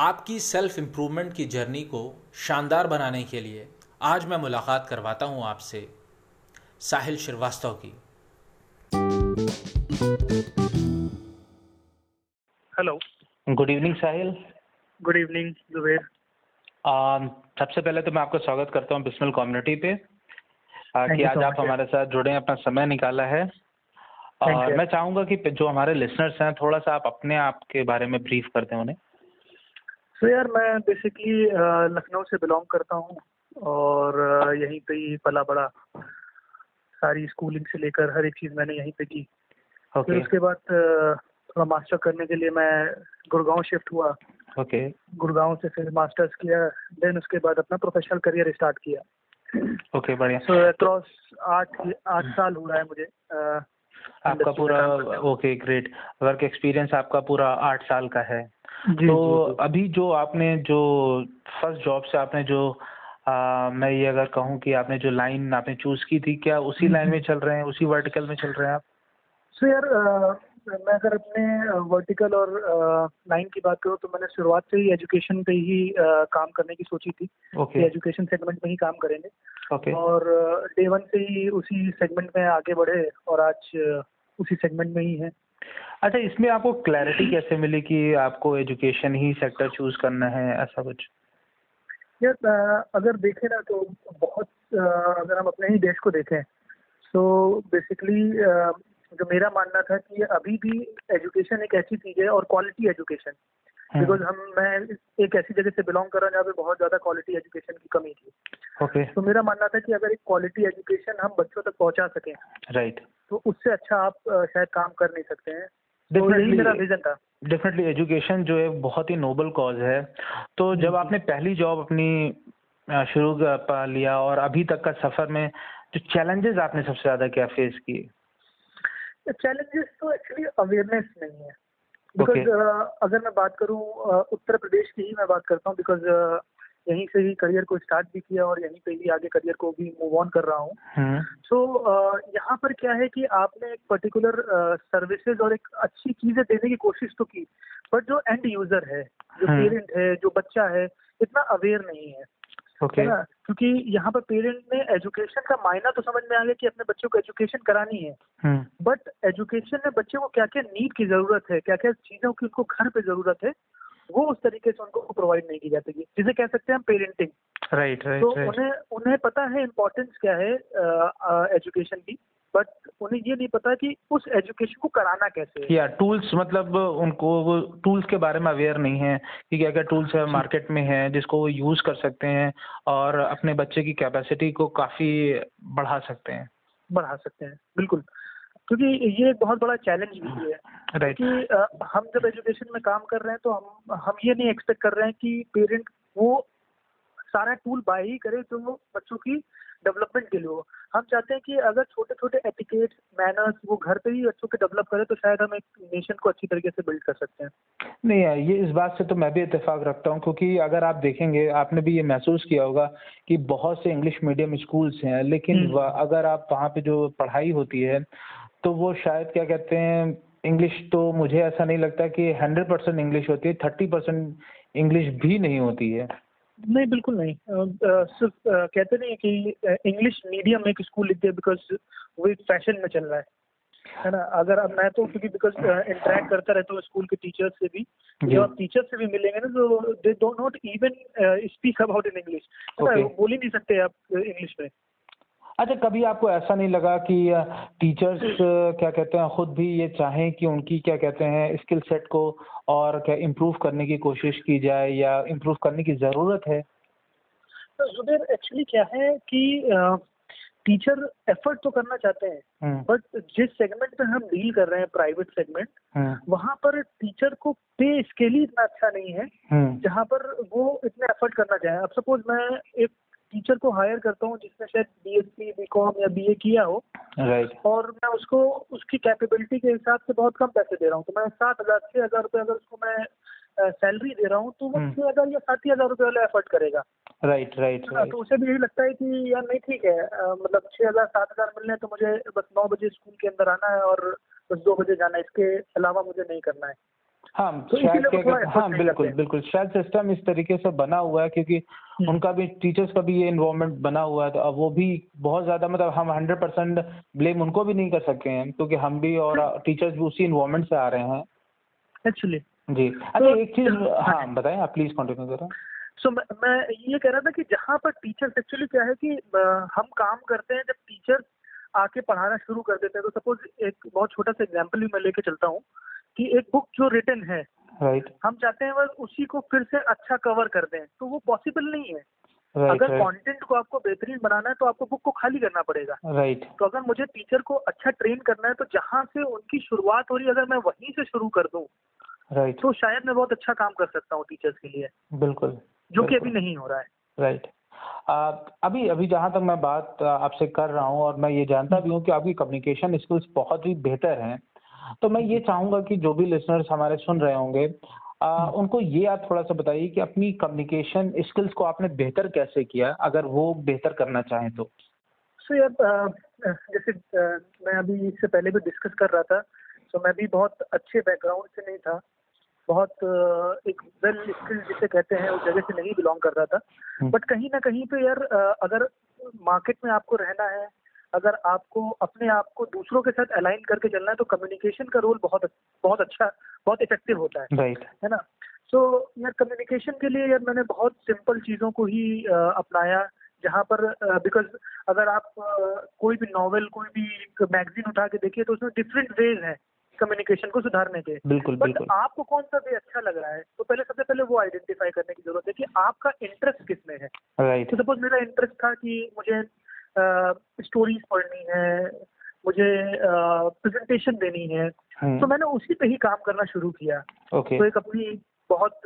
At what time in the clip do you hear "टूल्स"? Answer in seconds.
175.98-176.30, 177.84-178.06, 179.82-180.14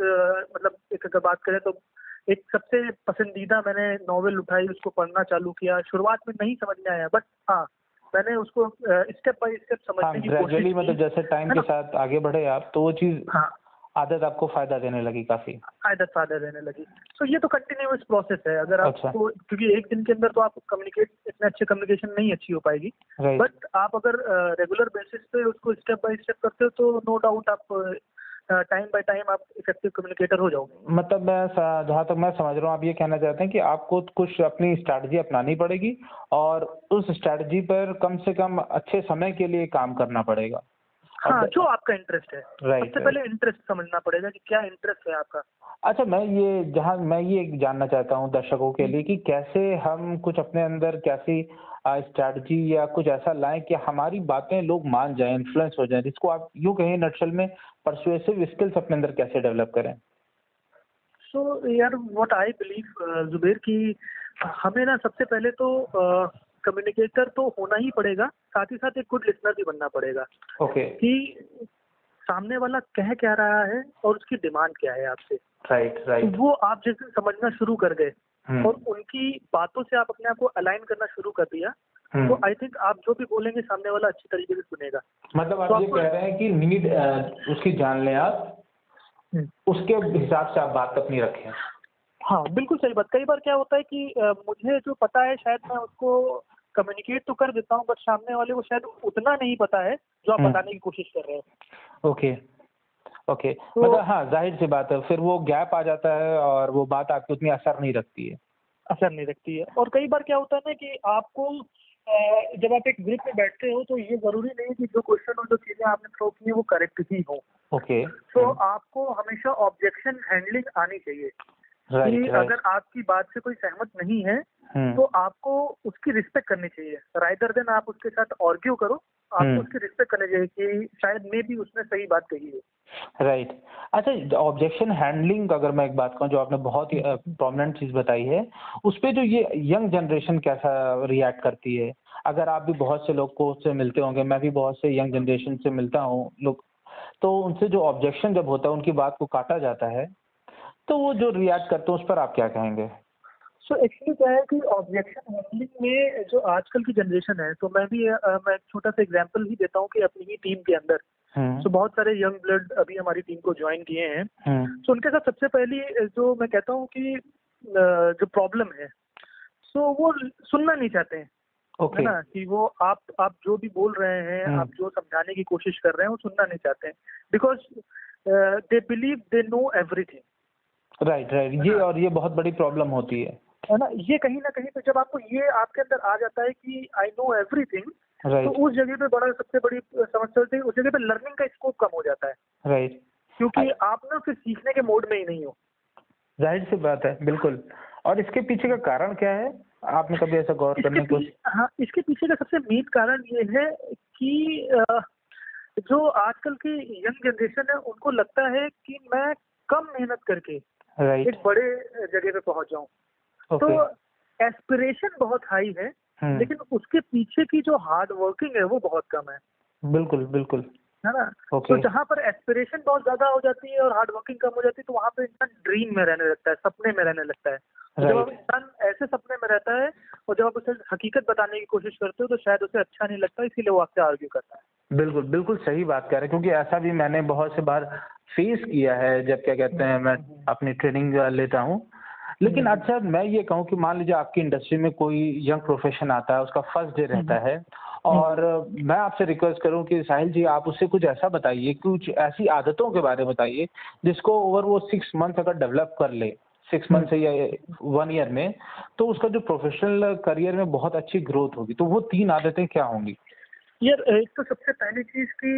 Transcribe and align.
मतलब 0.56 0.76
एक 0.92 1.06
अगर 1.06 1.18
बात 1.18 1.38
करें 1.42 1.60
तो 1.60 1.80
एक 2.28 2.42
सबसे 2.52 2.90
पसंदीदा 2.90 3.62
मैंने 3.66 3.94
नॉवेल 3.94 4.38
उठाई 4.38 4.66
उसको 4.66 4.90
पढ़ना 4.90 5.22
चालू 5.22 5.52
किया। 5.52 5.80
शुरुआत 5.80 6.18
में 6.28 6.34
नहीं 6.42 6.54
समझ 6.54 6.76
में 6.80 6.96
आया 6.96 7.08
बट 7.14 7.22
हाँ 7.50 7.66
मैंने 8.14 8.36
उसको 8.36 8.68
स्टेप 8.88 9.34
बाय 9.34 9.56
स्टेप 9.56 9.78
हाँ 9.90 10.12
समझने 10.12 10.20
की 10.20 10.28
कोशिश 10.28 10.72
मतलब 10.76 10.96
जैसे 10.96 11.22
टाइम 11.22 11.50
के 11.50 11.60
साथ 11.60 11.94
आगे 11.94 12.18
बढ़े 12.18 12.46
आप 12.46 12.70
तो 12.74 12.80
वो 12.80 12.92
चीज़ 12.92 13.22
हाँ। 13.30 13.50
आदत 13.96 14.22
आपको 14.24 14.46
फ़ायदा 14.46 14.78
देने 14.78 15.00
लगी 15.02 15.22
काफ़ी। 15.24 15.52
आदत 15.86 16.10
फ़ायदा 16.14 16.38
देने 16.38 16.60
लगी। 16.60 16.84
तो 17.18 17.26
ये 17.26 17.38
तो 17.38 17.48
कंटिन्यूस 17.48 18.04
प्रोसेस 18.08 18.38
है। 18.48 18.56
अगर 18.56 18.80
अच्छा। 18.80 19.08
आपको 19.08 19.26
क्योंकि 19.28 19.72
एक 19.78 19.86
दिन 19.86 20.04
के 20.04 20.12
अंदर 20.12 20.28
तो 20.28 20.40
आप 20.40 20.54
कम्युनिकेट 20.68 21.10
इतने 21.28 21.46
अच्छे 21.46 21.64
कम्युनिकेशन 21.64 22.14
नहीं 22.18 22.32
अच्छी 22.32 22.52
हो 22.52 22.60
पाएगी। 22.60 22.92
बट 23.20 23.66
आप 23.76 23.96
अगर 23.96 24.18
रेगुलर 24.60 24.88
बेसिस 24.94 25.20
पे 25.32 25.44
उसको 25.44 25.74
स्टेप 25.74 25.98
बाय 25.98 26.16
स्टेप 26.16 26.36
करते 26.42 26.64
हो 26.64 26.70
तो 26.70 26.98
नो 26.98 27.16
डाउट 27.18 27.50
आप 27.50 27.94
टाइम 28.50 28.84
बाय 28.84 29.02
टाइम 29.02 29.30
आप 29.30 29.44
इफ़ेक्टिव 29.56 29.90
कम्युनिकेटर 29.94 30.38
हो 30.38 30.50
जाओगे। 30.50 30.94
मतलब 30.94 31.22
मैं 31.22 31.46
जहाँ 31.86 32.04
तक 32.04 32.14
मैं 32.18 32.30
समझ 32.30 32.56
रहा 32.56 32.66
हूँ 32.66 32.78
आप 32.78 32.84
ये 32.84 32.92
कहना 32.92 33.18
चाहते 33.18 33.44
हैं 33.44 33.52
कि 33.52 33.58
आपको 33.66 34.00
कुछ 34.16 34.40
अपनी 34.40 34.74
स्ट्रैटेजी 34.76 35.16
अपनानी 35.16 35.54
पड़ेगी 35.54 35.96
और 36.32 36.64
उस 36.90 37.10
स्ट्रैटेजी 37.10 37.60
पर 37.60 37.92
कम 38.02 38.16
से 38.16 38.34
कम 38.34 38.58
अच्छे 38.58 39.00
समय 39.00 39.32
के 39.32 39.46
लिए 39.46 39.66
काम 39.66 39.94
करना 39.94 40.22
पड़ेगा। 40.22 40.62
हाँ 41.22 41.46
जो 41.46 41.62
आपका 41.62 41.94
इंटरेस्ट 41.94 42.34
है। 42.34 42.42
राइट 42.62 42.84
सबसे 42.84 43.04
पहले 43.04 43.20
इंटरेस्ट 43.20 43.58
समझना 43.58 43.98
पड़ेगा 43.98 44.30
कि 44.30 44.40
क्या 44.46 44.60
इंटरेस्ट 44.60 45.08
है 45.08 45.14
आपका। 45.14 45.42
अच्छा 45.84 46.04
मैं 46.04 46.24
ये 46.24 46.64
जहाँ 46.64 46.96
मैं 46.96 47.20
ये 47.20 47.58
जानना 47.58 47.86
चाहता 47.86 48.16
हूँ 48.16 48.30
दर्शकों 48.30 48.72
के 48.72 48.86
लिए 48.86 49.02
कि 49.02 49.16
कैसे 49.16 49.74
हम 49.74 50.18
कुछ 50.18 50.38
अपने 50.38 50.62
अंदर 50.62 50.96
कैसी 50.96 51.42
स्ट्रैटेजी 51.86 52.76
या 52.76 52.86
कुछ 52.86 53.06
ऐसा 53.06 53.32
लाएँ 53.32 53.60
कि 53.60 53.74
हमारी 53.74 54.20
बातें 54.20 54.62
लोग 54.62 54.86
मान 54.86 55.14
जाएँ 55.14 55.34
इन्फ्लुएंस 55.34 55.76
हो 55.78 55.86
जाएँ 55.86 56.02
जिसको 56.02 56.28
आप 56.28 56.48
यूँ 56.56 56.74
कहें 56.74 56.98
नटशल 56.98 57.30
में 57.30 57.48
परसुएसिव 57.86 58.44
स्किल्स 58.44 58.74
अपने 58.74 58.96
अंदर 58.96 59.12
कैसे 59.12 59.40
डेवलप 59.40 59.72
करें? 59.74 59.94
सो 61.22 61.68
यार 61.68 61.96
व्हाट 61.96 62.32
आई 62.32 62.50
बिलीव 62.50 62.84
जुबेर 63.26 63.58
कि 63.58 63.96
हमें 64.44 64.84
ना 64.86 64.96
सबसे 64.96 65.24
पहले 65.24 65.50
तो 65.50 65.86
कम्युनिकेटर 66.64 67.28
तो 67.36 67.46
होना 67.58 67.76
ही 67.76 67.90
पड़ेगा 67.96 68.26
साथ 68.26 68.72
ही 68.72 68.76
साथ 68.76 68.98
एक 68.98 69.06
गुड 69.10 69.24
लिसनर 69.26 69.52
भी 69.52 69.62
बनना 69.62 69.88
पड़ेगा। 69.88 70.24
ओके 70.62 70.84
कि 70.96 71.12
सामने 72.22 72.56
वाला 72.56 72.78
कह 72.96 73.12
क्या 73.14 73.32
रहा 73.34 73.62
है 73.64 73.82
और 74.04 74.16
उसकी 74.16 74.36
डिमांड 74.38 74.76
क्या 74.80 74.92
है 74.92 75.06
आपसे। 75.06 75.34
राइट 75.70 75.98
तो 75.98 76.10
राइट 76.10 76.36
वो 76.36 76.50
आप 76.64 76.80
जिस 76.84 76.96
समझना 77.14 77.50
शुरू 77.50 77.76
कर 77.76 77.94
गए 77.94 78.12
हम्म, 78.48 78.66
और 78.66 78.74
उनकी 78.86 79.30
बातों 79.52 79.82
से 79.82 79.96
आप 79.96 80.06
अपने 80.10 80.28
आप 80.30 80.36
को 80.36 80.46
अलाइन 80.58 80.84
करना 80.84 81.06
शुरू 81.06 81.30
कर 81.30 81.44
दिया 81.52 81.70
तो 81.70 82.18
हम्म। 82.18 82.38
आई 82.44 82.54
थिंक 82.54 82.76
आप 82.86 82.98
जो 82.98 83.12
भी 83.18 83.24
बोलेंगे 83.24 83.60
सामने 83.60 83.90
वाला 83.90 84.08
अच्छी 84.08 84.28
तरीके 84.32 84.54
से 84.54 84.60
सुनेगा। 84.60 85.00
मतलब 85.36 85.66
तो 85.68 85.74
आप 85.74 85.80
ये 85.82 85.86
कह 85.86 86.08
रहे 86.08 86.22
हैं 86.22 86.36
कि 86.38 86.48
नीड 86.48 86.86
उसकी 87.50 87.72
जान 87.72 88.04
लें 88.04 88.14
आप 88.14 88.58
उसके 89.66 89.94
हिसाब 90.18 90.52
से 90.54 90.60
आप 90.60 90.70
बात 90.70 90.98
अपनी 90.98 91.20
रखें। 91.20 91.50
हाँ 92.20 92.42
बिल्कुल 92.54 92.78
सही 92.78 92.92
बात। 92.94 93.06
कई 93.12 93.24
बार 93.24 93.40
क्या 93.40 93.54
होता 93.54 93.76
है 93.76 93.82
कि 93.82 94.08
अ, 94.10 94.32
मुझे 94.48 94.78
जो 94.78 94.94
पता 94.94 95.22
है 95.24 95.36
शायद 95.36 95.60
मैं 95.70 95.76
उसको 95.76 96.44
कम्युनिकेट 96.74 97.22
तो 97.26 97.34
कर 97.34 97.52
देता 97.52 97.74
हूँ 97.74 97.84
बट 97.88 97.98
सामने 97.98 98.34
वाले 98.34 98.54
को 98.54 98.62
शायद 98.62 98.84
उतना 99.04 99.34
नहीं 99.34 99.56
पता 99.56 99.82
है 99.84 99.96
जो 99.96 100.32
आप 100.32 100.40
हम्म। 100.40 100.50
बताने 100.50 100.72
की 100.72 100.78
कोशिश 100.78 101.10
कर 101.16 101.20
रहे 101.20 101.36
हैं। 101.36 102.10
ओके 102.10 102.32
ओके 103.30 103.50
मतलब 103.50 104.00
हाँ 104.00 104.24
ज़ाहिर 104.30 104.56
सी 104.56 104.66
बात 104.66 104.92
है 104.92 105.00
फिर 105.00 105.20
वो 105.20 105.38
गैप 105.38 105.74
आ 105.74 105.82
जाता 105.82 106.14
है 106.14 106.38
और 106.38 106.70
वो 106.70 106.86
बात 106.86 107.10
आपको 107.10 107.34
उतनी 107.34 107.50
असर 107.50 107.80
नहीं 107.80 107.92
रखती 107.92 108.28
है। 108.28 108.38
असर 108.90 109.10
नहीं 109.10 109.26
रखती 109.26 109.56
है। 109.56 109.64
और 109.78 109.88
कई 109.88 110.06
बार 110.06 110.22
क्या 110.22 110.36
होता 110.36 110.56
है 110.56 110.62
ना 110.66 110.72
कि 110.72 110.98
आपको 111.06 111.62
जब 112.58 112.72
आप 112.72 112.88
एक 112.88 112.96
ग्रुप 113.00 113.20
में 113.26 113.34
बैठते 113.36 113.70
हो 113.72 113.82
तो 113.84 113.98
ये 113.98 114.16
ज़रूरी 114.16 114.48
नहीं 114.48 114.74
कि 114.74 114.86
जो 114.86 115.00
क्वेश्चन 115.00 115.32
और 115.38 115.46
जो 115.46 115.56
चीज़ें 115.56 115.90
आपने 115.90 116.08
थ्रो 116.08 116.30
की 116.30 116.44
है 116.46 116.52
वो 116.52 116.62
करेक्ट 116.62 117.00
ही 117.12 117.24
हो। 117.28 117.34
Okay 117.72 118.02
okay. 118.04 118.14
तो 118.34 118.40
so, 118.40 118.60
आपको 118.60 119.12
हमेशा 119.12 119.52
ऑब्जेक्शन 119.52 120.20
हैंडलिंग 120.32 120.64
आनी 120.78 120.98
चाहिए। 120.98 121.30
कि 121.92 121.98
राइट 121.98 122.30
राइट 122.30 122.46
अगर 122.46 122.60
आपकी 122.66 123.02
बात 123.02 123.24
से 123.24 123.40
कोई 123.40 123.54
सहमत 123.54 123.90
नहीं 124.02 124.24
है 124.24 124.42
हम्म, 124.76 124.94
तो 124.96 125.02
आपको 125.02 125.78
उसकी 125.84 126.10
रिस्पेक्ट 126.10 126.48
करनी 126.48 126.68
चाहिए। 126.68 126.98
राइदर 127.16 127.52
देन 127.52 127.68
आप 127.68 127.84
उसके 127.88 128.08
साथ 128.08 128.24
आर्ग्यू 128.42 128.74
करो 128.74 128.94
आपको 128.94 129.44
हम्म। 129.44 129.58
उसकी 129.58 129.78
रिस्पेक्ट 129.78 130.10
करनी 130.10 130.26
चाहिए 130.26 130.46
कि 130.46 130.86
शायद 130.86 131.22
मे 131.24 131.42
भी 131.42 131.56
उसने 131.56 131.82
सही 131.82 132.06
बात 132.06 132.22
कही 132.30 132.46
है। 132.46 132.60
राइट 133.22 133.60
अच्छा 133.92 134.36
ऑब्जेक्शन 134.36 134.90
हैंडलिंग 134.92 135.52
अगर 135.52 135.72
मैं 135.72 135.86
एक 135.86 135.96
बात 135.96 136.16
कहूँ 136.18 136.30
जो 136.30 136.38
आपने 136.38 136.56
बहुत 136.58 136.92
ही 136.92 137.02
प्रोमिनेंट 137.06 137.78
चीज़ 137.78 137.92
बताई 137.92 138.22
है 138.22 138.46
उस 138.84 138.98
पर 138.98 139.12
जो 139.12 139.22
ये 139.22 139.46
यंग 139.54 139.90
जनरेशन 139.90 140.38
कैसा 140.38 140.72
रिएक्ट 141.04 141.42
करती 141.42 141.76
है? 141.76 141.92
अगर 142.26 142.48
आप 142.48 142.62
भी 142.62 142.72
बहुत 142.72 143.06
से 143.06 143.12
लोग 143.12 143.34
को 143.34 143.52
से 143.54 143.72
मिलते 143.72 144.00
होंगे 144.00 144.22
मैं 144.22 144.40
भी 144.40 144.50
बहुत 144.50 144.76
से 144.76 144.96
यंग 144.98 145.12
जनरेशन 145.12 145.56
से 145.56 145.70
मिलता 145.70 146.00
हूँ 146.00 146.30
लोग 146.42 146.64
तो 147.22 147.38
उनसे 147.40 147.68
जो 147.68 147.80
ऑब्जेक्शन 147.80 148.34
जब 148.34 148.48
होता 148.48 148.68
है 148.68 148.74
उनकी 148.74 148.92
बात 148.92 149.16
को 149.18 149.26
काटा 149.26 149.58
जाता 149.58 149.86
है। 149.86 150.06
तो 150.92 150.98
वो 150.98 151.14
जो 151.14 151.30
रिएक्ट 151.30 151.70
करते 151.70 151.92
हैं 151.92 151.98
उस 151.98 152.04
पर 152.08 152.18
आप 152.18 152.32
क्या 152.34 152.48
कहेंगे? 152.48 152.88
सो 153.60 153.76
एक्चुअली 153.76 154.14
क्या 154.14 154.30
है 154.30 154.40
कि 154.50 154.60
ऑब्जेक्शन 154.60 155.34
हैंडलिंग 155.34 155.68
में 155.82 156.24
जो 156.24 156.38
आजकल 156.38 156.84
की 156.84 156.92
जनरेशन 156.92 157.40
है 157.40 157.54
तो 157.54 157.68
मैं 157.68 157.86
भी 157.86 158.06
अ, 158.08 158.18
मैं 158.26 158.54
एक 158.54 158.60
छोटा 158.68 158.90
सा 158.90 159.02
एग्जांपल 159.02 159.46
ही 159.46 159.54
देता 159.54 159.78
हूँ 159.78 159.88
कि 159.92 160.00
अपनी 160.00 160.26
ही 160.30 160.36
टीम 160.36 160.58
के 160.58 160.74
अंदर। 160.74 160.98
हम्म। 161.34 161.60
सो 161.60 161.70
बहुत 161.70 161.90
सारे 161.90 162.12
यंग 162.22 162.34
ब्लड 162.34 162.72
अभी 162.72 162.96
हमारी 162.96 163.20
टीम 163.20 163.38
को 163.40 163.54
ज्वाइन 163.54 163.82
किए 163.82 164.08
हैं। 164.08 164.24
हम्म। 164.46 164.76
सो 164.80 164.92
उनके 164.92 165.10
साथ 165.10 165.20
सबसे 165.20 165.48
पहली 165.48 165.80
जो 166.06 166.34
मैं 166.34 166.48
कहता 166.48 166.72
हूँ 166.72 166.86
कि 166.86 167.20
जो 167.66 168.26
प्रॉब्लम 168.26 168.66
है 168.80 168.88
सो 169.62 169.86
वो 170.00 170.12
सुनना 170.44 170.74
नहीं 170.74 170.88
चाहते 170.88 171.16
हैं। 171.16 171.30
ओके 171.80 172.02
है 172.02 172.08
ना? 172.08 172.20
कि 172.20 172.44
वो 172.44 172.66
आप 172.82 172.98
आप 173.20 173.32
जो 173.44 173.56
भी 173.56 173.68
बोल 173.68 173.94
रहे 173.98 174.20
हैं 174.22 174.44
हम्म। 174.46 174.60
आप 174.60 174.68
जो 174.68 174.88
समझाने 174.88 175.34
की 175.34 175.42
कोशिश 175.42 175.78
कर 175.78 175.90
रहे 175.90 176.02
हैं 176.02 176.10
वो 176.10 176.16
सुनना 176.16 176.44
नहीं 176.44 176.58
चाहते 176.58 176.86
हैं। 176.86 176.94
Because 177.32 177.58
they 178.70 178.80
believe 178.80 179.16
they 179.18 179.42
know 179.42 179.72
everything 179.76 180.22
right 181.02 181.32
right 181.32 181.52
ये 181.66 181.74
और 181.80 181.98
ये 181.98 182.08
बहुत 182.10 182.32
बड़ी 182.32 182.52
प्रॉब्लम 182.52 182.88
होती 182.90 183.22
है। 183.22 183.38
है 183.70 183.76
ना? 183.76 183.88
ये 183.92 184.18
कहीं 184.18 184.36
ना 184.36 184.50
कहीं 184.50 184.68
पे 184.74 184.80
जब 184.86 184.98
आपको 184.98 185.18
ये 185.32 185.48
आपके 185.60 185.80
अंदर 185.80 186.08
आ 186.08 186.16
जाता 186.16 186.42
है 186.42 186.50
कि 186.50 186.88
आई 186.98 187.08
नो 187.08 187.34
एवरीथिंग 187.36 187.90
तो 188.24 188.50
उस 188.66 188.74
जगह 188.74 188.96
पे 188.96 189.06
बड़ा 189.08 189.30
सबसे 189.32 189.58
बड़ी 189.58 189.78
समस्या 189.78 190.40
होती 190.40 190.56
है 190.56 190.62
उस 190.62 190.74
जगह 190.76 190.90
पे 190.90 190.98
लर्निंग 190.98 191.34
का 191.36 191.46
स्कोप 191.46 191.76
कम 191.80 191.96
हो 191.96 192.02
जाता 192.02 192.28
है। 192.28 192.34
राइट 192.64 193.00
क्योंकि 193.40 193.70
आप 193.82 194.00
ना 194.12 194.18
फिर 194.18 194.34
सीखने 194.34 194.72
के 194.72 194.82
मोड 194.82 195.06
में 195.10 195.16
ही 195.18 195.24
नहीं 195.24 195.44
हो। 195.44 195.56
ज़ाहिर 196.38 196.64
सी 196.64 196.76
बात 196.78 197.04
है 197.04 197.16
बिल्कुल। 197.24 197.62
और 198.06 198.20
इसके 198.20 198.40
पीछे 198.42 198.68
का 198.68 198.76
कारण 198.84 199.14
क्या 199.14 199.30
है? 199.32 199.52
आपने 199.90 200.16
कभी 200.18 200.36
ऐसा 200.36 200.54
गौर 200.54 200.80
करने 200.82 201.04
की 201.06 201.32
हाँ 201.48 201.68
इसके 201.80 202.00
पीछे 202.00 202.26
का 202.26 202.34
सबसे 202.34 202.58
मेन 202.60 202.82
कारण 202.92 203.22
ये 203.32 203.42
है 203.50 203.70
कि 204.16 204.68
जो 205.80 206.06
आजकल 206.06 206.54
की 206.56 206.74
यंग 206.98 207.24
जनरेशन 207.24 207.66
है 207.70 207.76
उनको 207.90 208.10
लगता 208.10 208.48
है 208.48 208.68
कि 208.68 208.98
मैं 209.14 209.32
कम 209.68 209.86
मेहनत 209.94 210.22
करके 210.26 210.58
राइट 211.00 211.28
एक 211.28 211.42
बड़े 211.44 211.66
जगह 212.06 212.30
पे 212.30 212.40
पहुँच 212.40 212.66
जाऊँ 212.70 212.86
okay. 213.50 213.60
तो 213.60 214.46
एस्पिरेशन 214.46 215.08
बहुत 215.20 215.44
हाई 215.44 215.74
है 215.78 215.90
hmm. 216.22 216.38
लेकिन 216.38 216.56
उसके 216.72 217.00
पीछे 217.00 217.44
की 217.44 217.60
जो 217.60 217.76
हार्ड 217.76 218.12
वर्किंग 218.12 218.56
है 218.56 218.64
वो 218.64 218.78
बहुत 218.78 219.04
कम 219.10 219.30
है 219.30 219.38
बिल्कुल 219.84 220.24
बिल्कुल 220.26 220.64
है 221.04 221.12
ना 221.12 221.30
okay. 221.54 221.68
तो 221.68 221.78
जहाँ 221.78 222.04
पर 222.04 222.20
एस्पिरेशन 222.28 222.82
बहुत 222.86 223.02
ज़्यादा 223.02 223.28
हो 223.28 223.40
जाती 223.40 223.72
है 223.72 223.78
और 223.78 223.92
हार्ड 223.92 224.10
वर्किंग 224.10 224.38
कम 224.38 224.56
हो 224.56 224.62
जाती 224.62 224.80
है 224.80 224.84
तो 224.86 224.92
वहाँ 224.92 225.10
पे 225.16 225.22
इंसान 225.22 225.48
ड्रीम 225.64 225.96
में 225.96 226.04
रहने 226.04 226.24
लगता 226.24 226.50
है 226.50 226.56
सपने 226.56 226.92
में 226.92 227.04
रहने 227.04 227.22
लगता 227.22 227.50
है 227.50 227.58
right. 227.58 228.08
जब 228.08 228.32
इंसान 228.32 228.70
ऐसे 228.82 229.06
सपने 229.06 229.36
में 229.36 229.48
रहता 229.48 229.82
है 229.82 229.90
और 230.28 230.34
जब 230.34 230.46
आप 230.46 230.56
उसे 230.56 230.72
हकीकत 230.92 231.24
बताने 231.30 231.58
की 231.58 231.64
कोशिश 231.64 231.96
करते 231.96 232.24
हो 232.24 232.26
तो 232.26 232.36
शायद 232.36 232.62
उसे 232.62 232.78
अच्छा 232.78 233.06
नहीं 233.06 233.18
लगता 233.18 233.44
इसीलिए 233.44 233.70
वो 233.70 233.78
आपसे 233.78 234.02
आर्ग्यू 234.02 234.28
करता 234.32 234.56
है। 234.56 234.96
बिल्कुल 234.98 235.22
बिल्कुल 235.22 235.56
सही 235.56 235.84
बात 235.84 236.04
कह 236.04 236.18
रहे 236.18 236.20
हैं 236.20 236.30
क्योंकि 236.30 236.50
ऐसा 236.50 236.78
भी 236.78 236.92
मैंने 236.92 237.22
बहुत 237.22 237.56
से 237.56 237.62
बार 237.62 237.84
फेस 238.36 238.64
किया 238.64 238.94
है 238.94 239.26
जब 239.26 239.44
क्या 239.44 239.54
कहते 239.54 239.84
हैं 239.84 239.98
मैं 239.98 240.16
अपनी 240.48 240.72
ट्रेनिंग 240.72 241.14
लेता 241.14 241.60
हूँ। 241.60 241.90
लेकिन 242.42 242.66
अच्छा 242.66 242.98
मैं 242.98 243.24
ये 243.24 243.42
कहूँ 243.42 243.64
कि 243.66 243.76
मान 243.76 243.98
लीजिए 243.98 244.14
आपकी 244.14 244.40
इंडस्ट्री 244.40 244.78
में 244.78 244.92
कोई 244.92 245.48
यंग 245.50 245.60
प्रोफेशन 245.60 246.10
आता 246.10 246.34
है 246.34 246.42
उसका 246.42 246.60
फ़र्स्ट 246.60 246.96
डे 246.96 247.06
रहता 247.06 247.38
है 247.38 247.62
और 248.04 248.40
मैं 248.70 248.96
आपसे 248.96 249.24
रिक्वेस्ट 249.24 249.62
करूँ 249.62 249.84
कि 249.84 250.02
साहिल 250.02 250.32
जी 250.32 250.44
आप 250.44 250.68
उससे 250.68 250.86
कुछ 250.86 251.04
ऐसा 251.04 251.28
बताइए 251.28 251.74
कुछ 251.74 252.08
ऐसी 252.08 252.46
आदतों 252.46 252.90
के 252.90 253.00
बारे 253.00 253.24
में 253.24 253.32
बताइए 253.32 253.66
जिसको 254.04 254.40
ओवर 254.40 254.64
वो 254.64 254.78
सिक्स 254.78 255.12
मंथ 255.16 255.34
अगर 255.38 255.54
डेवलप 255.54 255.94
कर 255.98 256.10
ले। 256.10 256.36
सिक्स 256.72 256.90
मंथ 256.92 257.06
से 257.06 257.16
या 257.16 257.32
वन 257.92 258.10
ईयर 258.10 258.28
में 258.28 258.54
तो 258.98 259.06
उसका 259.06 259.28
जो 259.28 259.40
प्रोफेशनल 259.40 260.14
करियर 260.24 260.56
में 260.56 260.70
बहुत 260.70 260.96
अच्छी 260.96 261.20
ग्रोथ 261.20 261.56
होगी। 261.56 261.74
तो 261.74 261.84
वो 261.84 262.00
तीन 262.12 262.30
आदतें 262.30 262.66
क्या 262.66 262.84
होंगी? 262.84 263.16
यार 263.82 264.02
एक 264.16 264.28
तो 264.36 264.42
सबसे 264.44 264.72
पहली 264.72 265.02
चीज़ 265.04 265.30
की 265.44 265.54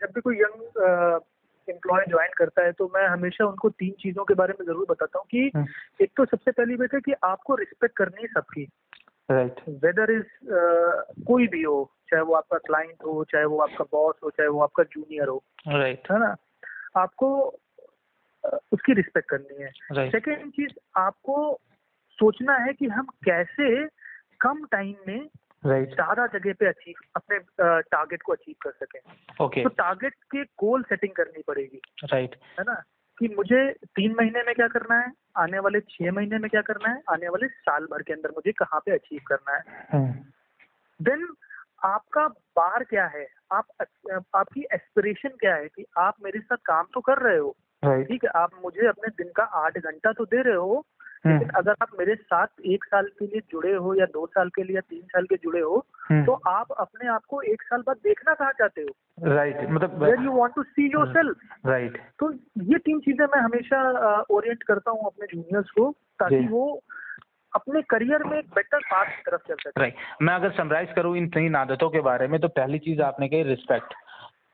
जब 0.00 0.12
भी 0.14 0.20
कोई 0.20 0.36
यंग 0.36 1.20
एम्प्लॉय 1.68 2.04
ज्वाइन 2.08 2.30
करता 2.36 2.64
है 2.64 2.72
तो 2.72 2.90
मैं 2.94 3.06
हमेशा 3.08 3.46
उनको 3.46 3.68
तीन 3.70 3.92
चीज़ों 4.00 4.24
के 4.24 4.34
बारे 4.34 4.54
में 4.60 4.64
ज़रूर 4.66 4.86
बताता 4.90 5.18
हूँ 5.18 5.26
कि 5.30 5.50
हम्म। 5.56 6.04
एक 6.04 6.10
तो 6.16 6.24
सबसे 6.24 6.50
पहली 6.50 6.76
बात 6.76 6.94
है 6.94 7.00
कि 7.00 7.12
आपको 7.24 7.54
रिस्पेक्ट 7.54 7.96
करनी 7.96 8.22
है 8.22 8.28
सबकी। 8.28 8.64
राइट 9.30 9.60
वेदर 9.84 10.12
इज़ 10.12 10.52
कोई 11.26 11.46
भी 11.46 11.62
हो 11.62 11.78
चाहे 12.10 12.22
वो 12.22 12.34
आपका 12.34 12.58
क्लाइंट 12.58 13.04
हो 13.06 13.24
चाहे 13.24 13.44
वो 13.44 13.58
आपका 13.58 13.84
बॉस 13.92 14.14
हो 14.24 14.30
चाहे 14.30 14.48
वो 14.48 14.62
आपका 14.62 14.82
जूनियर 14.82 15.28
हो। 15.28 15.42
Right 15.68 15.98
right. 15.98 16.12
है 16.12 16.18
ना? 16.18 16.36
आपको 16.96 17.28
उसकी 18.44 18.92
रिस्पेक्ट 18.92 19.28
करनी 19.28 19.62
है। 19.62 20.10
सेकेंड 20.10 20.50
चीज़ 20.50 20.72
आपको 20.98 21.60
सोचना 22.18 22.56
है 22.56 22.72
कि 22.72 22.86
हम 22.88 23.06
कैसे 23.24 23.86
कम 24.40 24.64
टाइम 24.72 24.94
में 25.08 25.28
ज़्यादा 25.64 26.26
जगह 26.26 26.52
पे 26.52 26.66
अचीव 26.66 27.00
अपने 27.16 27.38
टारगेट 27.60 28.22
को 28.22 28.32
अचीव 28.32 28.54
कर 28.62 28.70
सकें। 28.84 29.44
ओके 29.44 29.62
तो 29.62 29.68
टारगेट 29.68 30.14
के 30.32 30.44
गोल 30.62 30.82
सेटिंग 30.82 31.12
करनी 31.12 31.42
पड़ेगी। 31.48 31.80
राइट 32.04 32.36
है 32.58 32.64
ना? 32.64 32.82
कि 33.18 33.28
मुझे 33.28 33.70
तीन 33.96 34.14
महीने 34.18 34.42
में 34.42 34.54
क्या 34.54 34.68
करना 34.68 34.98
है 34.98 35.12
आने 35.36 35.58
वाले 35.58 35.80
छह 35.80 36.12
महीने 36.12 36.38
में 36.38 36.48
क्या 36.50 36.60
करना 36.62 36.90
है 36.90 37.00
आने 37.10 37.28
वाले 37.28 37.48
साल 37.48 37.84
भर 37.84 38.02
के 38.02 38.12
अंदर 38.12 38.30
मुझे 38.30 38.52
कहाँ 38.52 38.80
पे 38.80 38.92
अचीव 38.92 39.20
करना 39.26 39.56
है। 39.56 40.02
देन 41.00 41.26
आपका 41.84 42.26
बार 42.56 42.84
क्या 42.84 43.06
है? 43.06 43.26
आप 43.52 43.66
आपकी 44.36 44.64
एस्पिरेशन 44.74 45.36
क्या 45.40 45.54
है 45.54 45.68
कि 45.68 45.84
आप 45.98 46.16
मेरे 46.24 46.40
साथ 46.40 46.56
काम 46.66 46.86
तो 46.94 47.00
कर 47.00 47.18
रहे 47.18 47.38
हो 47.38 47.54
ठीक 47.84 48.24
है 48.24 48.30
आप 48.34 48.50
मुझे 48.64 48.86
अपने 48.86 49.08
दिन 49.08 49.30
का 49.36 49.42
आठ 49.42 49.78
घंटा 49.78 50.12
तो 50.12 50.24
दे 50.24 50.42
रहे 50.42 50.54
हो 50.54 50.86
हम्म, 51.26 51.32
लेकिन 51.34 51.48
अगर 51.48 51.74
आप 51.82 51.88
मेरे 51.98 52.14
साथ 52.14 52.46
एक 52.66 52.84
साल 52.84 53.06
के 53.18 53.26
लिए 53.26 53.40
जुड़े 53.50 53.72
हो 53.74 53.94
या 53.94 54.06
दो 54.06 54.26
साल 54.26 54.48
के 54.48 54.62
लिए 54.62 54.74
या 54.74 54.80
तीन 54.80 55.00
साल 55.00 55.24
के 55.24 55.36
जुड़े 55.36 55.60
हो 55.60 55.86
हम्म, 56.10 56.24
तो 56.24 56.32
आप 56.32 56.72
अपने 56.72 57.08
आप 57.08 57.24
को 57.28 57.40
एक 57.42 57.62
साल 57.62 57.80
बाद 57.80 57.96
देखना 57.96 58.34
कहाँ 58.34 58.52
चाहते 58.52 58.80
हो? 58.80 58.94
राइट 59.28 59.70
मतलब 59.70 60.02
where 60.02 60.20
you 60.20 60.32
want 60.32 60.54
to 60.54 60.62
see 60.62 60.86
yourself 61.08 61.66
right 61.66 61.98
तो 62.18 62.32
ये 62.62 62.78
तीन 62.78 63.00
चीज़ें 63.00 63.26
मैं 63.26 63.40
हमेशा 63.40 64.20
ओरिएंट 64.30 64.62
करता 64.62 64.90
हूँ 64.90 65.06
अपने 65.06 65.26
जूनियर्स 65.26 65.70
को 65.70 65.90
ताकि 66.18 66.46
वो 66.48 66.80
अपने 67.54 67.82
करियर 67.82 68.24
में 68.24 68.38
एक 68.38 68.46
बेटर 68.54 68.78
पाथ 68.78 69.04
की 69.04 69.22
तरफ़ 69.30 69.40
चल 69.48 69.54
सके। 69.54 69.80
राइट 69.80 69.96
मैं 70.22 70.34
अगर 70.34 70.50
समराइज 70.50 70.92
करूँ 70.92 71.16
इन 71.16 71.28
तीन 71.28 71.56
आदतों 71.56 71.90
के 71.90 72.00
बारे 72.00 72.28
में 72.28 72.40
तो 72.40 72.48
पहली 72.48 72.78
चीज़ 72.78 73.02
आपने 73.02 73.28
कही 73.28 73.42
रिस्पेक्ट 73.42 73.94